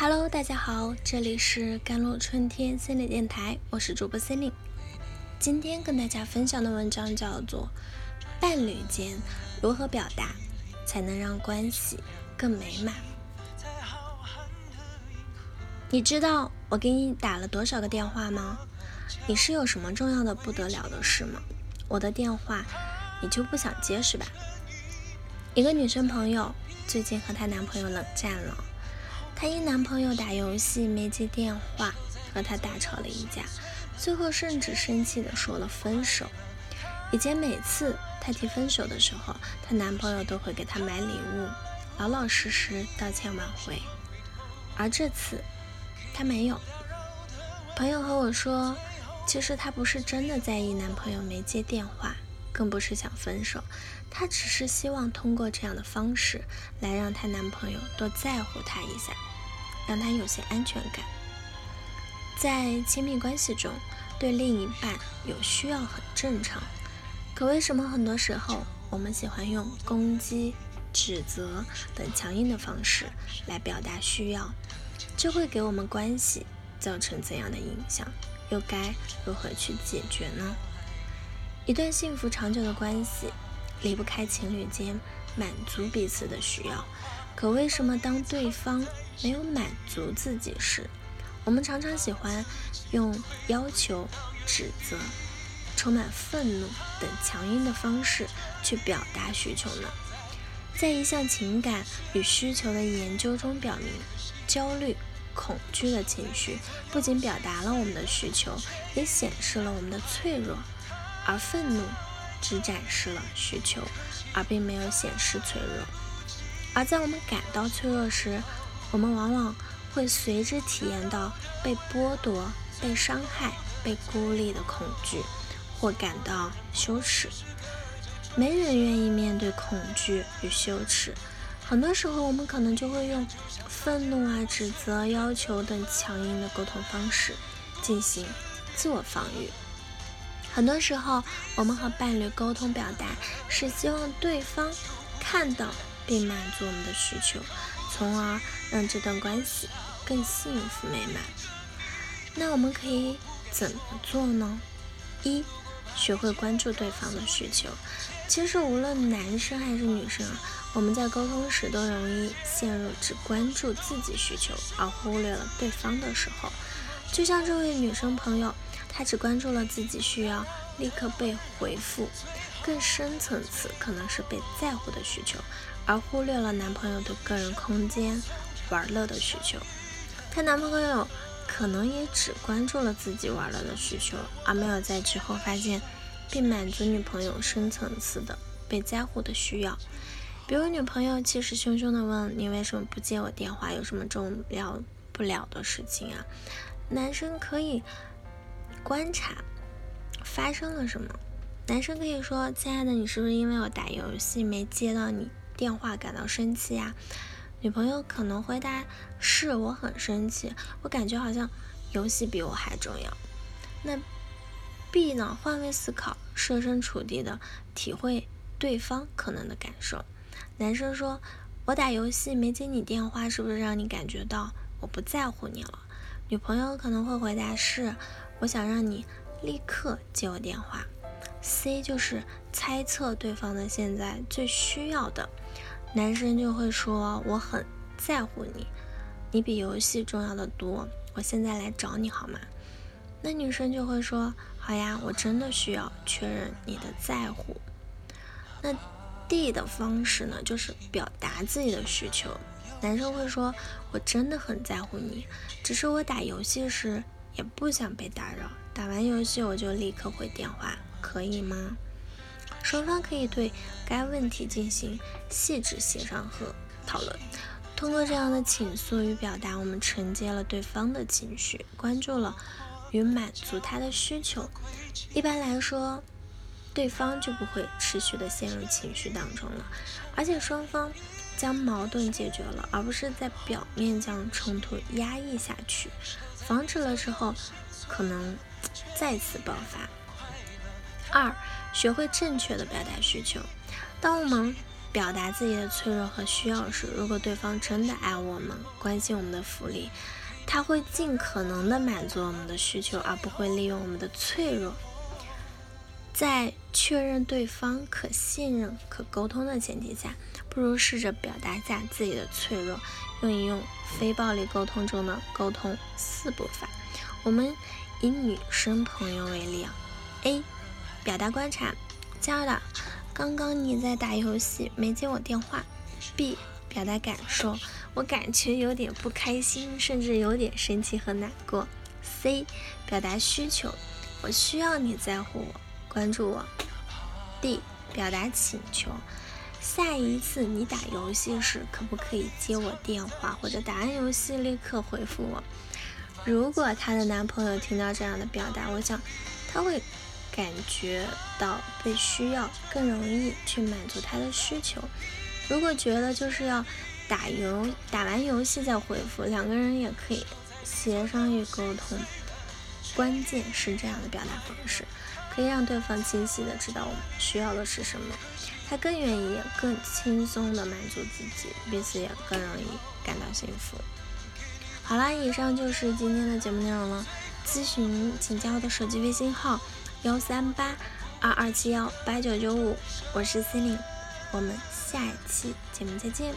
[0.00, 4.52] Hello，大家好，这里是甘露春天心理电台，我是主播 c e l i n e
[5.38, 7.68] 今天跟大家分享的文章叫做
[8.40, 9.18] 《伴侣间
[9.60, 10.30] 如何表达
[10.86, 11.98] 才能让关系
[12.34, 12.94] 更美满》。
[15.90, 18.56] 你知道我给你打了多少个电话吗？
[19.26, 21.42] 你是有什么重要的不得了的事吗？
[21.88, 22.64] 我的电话
[23.20, 24.24] 你就不想接是吧？
[25.52, 26.54] 一个女生朋友
[26.86, 28.64] 最近和她男朋友冷战了。
[29.40, 31.94] 她因男朋友打游戏没接电话，
[32.34, 33.42] 和他大吵了一架，
[33.96, 36.26] 最后甚至生气的说了分手。
[37.10, 39.34] 以前每次她提分手的时候，
[39.66, 41.48] 她男朋友都会给她买礼物，
[41.96, 43.80] 老老实实道歉挽回。
[44.76, 45.42] 而这次，
[46.12, 46.60] 他没有。
[47.74, 48.76] 朋友和我说，
[49.26, 52.14] 其实她不是真的在意男朋友没接电话，
[52.52, 53.64] 更不是想分手，
[54.10, 56.42] 她只是希望通过这样的方式
[56.80, 59.14] 来让她男朋友多在乎她一下。
[59.90, 61.04] 让他有些安全感。
[62.38, 63.72] 在亲密关系中，
[64.20, 64.94] 对另一半
[65.26, 66.62] 有需要很正常。
[67.34, 70.54] 可为什么很多时候我们喜欢用攻击、
[70.92, 73.06] 指责等强硬的方式
[73.48, 74.48] 来表达需要？
[75.16, 76.46] 这会给我们关系
[76.78, 78.06] 造成怎样的影响？
[78.50, 78.94] 又该
[79.26, 80.54] 如何去解决呢？
[81.66, 83.26] 一段幸福长久的关系
[83.82, 84.96] 离不开情侣间
[85.34, 86.84] 满足彼此的需要。
[87.40, 88.84] 可为什么当对方
[89.22, 90.90] 没有满足自己时，
[91.42, 92.44] 我们常常喜欢
[92.90, 94.06] 用要求、
[94.44, 94.98] 指责、
[95.74, 96.68] 充满愤怒
[97.00, 98.26] 等强硬的方式
[98.62, 99.88] 去表达需求呢？
[100.76, 103.88] 在一项情感与需求的研究中表明，
[104.46, 104.94] 焦虑、
[105.34, 106.58] 恐惧的情绪
[106.92, 108.54] 不仅表达了我们的需求，
[108.94, 110.58] 也显示了我们的脆弱；
[111.24, 111.82] 而愤怒
[112.42, 113.80] 只展示了需求，
[114.34, 115.86] 而并没有显示脆弱。
[116.74, 118.40] 而在我们感到脆弱时，
[118.90, 119.54] 我们往往
[119.92, 121.32] 会随之体验到
[121.64, 125.20] 被剥夺、被伤害、被孤立的恐惧，
[125.78, 127.28] 或感到羞耻。
[128.36, 131.12] 没人愿意面对恐惧与羞耻，
[131.68, 133.26] 很多时候我们可能就会用
[133.68, 137.34] 愤怒啊、指责、要求等强硬的沟通方式
[137.82, 138.24] 进行
[138.76, 139.50] 自我防御。
[140.54, 141.22] 很多时候，
[141.56, 143.06] 我们和伴侣沟通表达，
[143.48, 144.70] 是希望对方
[145.18, 145.66] 看到。
[146.06, 147.40] 并满足我们的需求，
[147.92, 148.40] 从而
[148.70, 149.68] 让这段关系
[150.04, 151.22] 更幸福美满。
[152.34, 153.18] 那我们可以
[153.50, 154.60] 怎么做呢？
[155.22, 155.44] 一，
[155.96, 157.68] 学会关注对方的需求。
[158.28, 160.38] 其实无论男生还是女生啊，
[160.72, 166.48] 我们在沟通时都容易陷入只关注自己需求而忽略了对方的时候。
[167.12, 168.54] 就像这位女生朋友，
[168.88, 170.46] 她只关注了自己需要
[170.78, 172.08] 立刻被回复，
[172.62, 175.40] 更深层次可能是被在乎的需求。
[175.90, 178.22] 而忽略了男朋友的个人空间、
[178.70, 179.58] 玩乐的需求，
[180.30, 181.04] 她男朋友
[181.48, 185.82] 可能也只关注了自己玩乐的需求，而没有在之后发现
[186.30, 189.76] 并满足女朋友深层次的被在乎的需要。
[190.46, 193.72] 比如，女朋友气势汹汹地问：“你为什么不接我电话？
[193.72, 194.80] 有什么重要
[195.10, 196.24] 不了的事情啊？”
[196.88, 197.82] 男生可以
[198.84, 199.34] 观察
[200.22, 201.12] 发生了什么。
[201.66, 205.28] 男生可以说：“亲爱的，你是不是因为我打游戏没接到你？”
[205.60, 206.94] 电话感到生气呀？
[207.60, 208.86] 女朋友可能回答
[209.18, 211.50] 是我很生气，我感觉好像
[211.92, 213.14] 游戏比我还重要。
[213.82, 213.98] 那
[214.90, 215.36] B 呢？
[215.42, 217.38] 换位思考，设身处地的
[217.74, 218.26] 体会
[218.58, 220.02] 对方可能的感受。
[220.56, 221.20] 男生说
[221.66, 225.78] ：“我打游戏没接你电话，是不是让你感觉到我不在乎你了？”
[226.30, 227.94] 女朋友可能会回答是
[228.40, 229.04] ：“我想让你
[229.42, 230.86] 立刻接我电话。
[231.42, 235.28] ”C 就是猜测对方的现在最需要的。
[235.92, 238.64] 男生就会说：“我很在乎你，
[239.32, 240.88] 你比游戏重要的多。
[241.14, 242.38] 我现在来找你好吗？”
[243.20, 247.56] 那女生就会说：“好呀，我真的需要确认你的在乎。”
[248.62, 248.72] 那
[249.28, 252.30] D 的方式呢，就是表达自己的需求。
[252.80, 253.52] 男生会说
[253.90, 255.26] ：“我真的很在乎你，
[255.64, 257.02] 只是我打游戏时
[257.34, 261.56] 也不想被打扰，打完游戏我就立刻回电话，可以吗？”
[262.70, 263.50] 双方可以对
[263.84, 264.96] 该问题进行
[265.28, 266.54] 细致协商和
[266.86, 267.18] 讨论。
[267.74, 272.36] 通过这样的倾诉与表达，我们承接了对方的情绪，关注了
[272.92, 274.48] 与满足他的需求。
[275.12, 276.00] 一般来说，
[276.72, 279.64] 对方就不会持续的陷入情绪当中了，
[280.14, 280.92] 而且双方
[281.36, 285.90] 将矛盾解决了，而不是在表面将冲突压抑下去，
[286.36, 287.34] 防止了之后
[287.88, 288.36] 可能
[288.94, 289.90] 再次爆发。
[291.12, 291.34] 二。
[291.72, 293.40] 学会正确的表达需求。
[294.00, 294.54] 当我们
[294.90, 299.88] 表达自己的脆弱和需要时，如果对方真的爱我们、关心我们的福利，
[300.46, 304.74] 他会尽可能的满足我们的需求，而不会利用我们的脆弱。
[306.12, 310.12] 在确认对方可信任、可沟通的前提下，
[310.48, 312.80] 不如试着表达下自己的脆弱，
[313.22, 313.62] 用一用
[313.96, 316.68] 非暴力沟通中的沟通四步法。
[317.22, 317.54] 我们
[318.00, 319.72] 以女生朋友为例啊
[320.24, 320.42] ，A，
[321.02, 321.74] 表达观察，
[322.20, 322.60] 亲爱的，
[323.14, 325.64] 刚刚你在打游戏没接我电话。
[326.14, 326.36] B，
[326.68, 327.56] 表达感受，
[327.94, 331.66] 我感觉有点不开心，甚至有点生气和难过。
[332.02, 332.44] C，
[332.86, 333.74] 表达需求，
[334.22, 335.60] 我需要你在乎我。
[335.88, 336.44] 关注我。
[337.40, 337.60] D
[337.92, 338.90] 表达请求，
[339.60, 345.42] 下一次你打游戏时可不可以接我电话，或者打完游戏立刻回复我？
[346.24, 349.00] 如果她的男朋友听到这样的表达，我想
[349.52, 349.82] 他会
[350.34, 351.06] 感觉
[351.38, 354.80] 到被需要，更容易去满足他的需求。
[355.48, 356.64] 如果觉得就是要
[357.08, 360.24] 打游打完游戏再回复，两个人也可以
[360.64, 361.98] 协商与沟通。
[362.94, 364.84] 关键是这样的表达方式。
[365.32, 368.16] 可以让对方清晰的知道我们需要的是什么，
[368.68, 372.66] 他更愿意、更轻松的满足自己，彼此也更容易
[373.06, 373.76] 感到幸福。
[374.82, 377.06] 好啦，以上就是今天的节目内容了。
[377.46, 379.60] 咨询请加我的手机微信号：
[380.02, 380.74] 幺三八
[381.20, 382.74] 二二七幺八九九五，
[383.14, 383.78] 我是 c e l i n e
[384.32, 386.34] 我们下一期节目再见。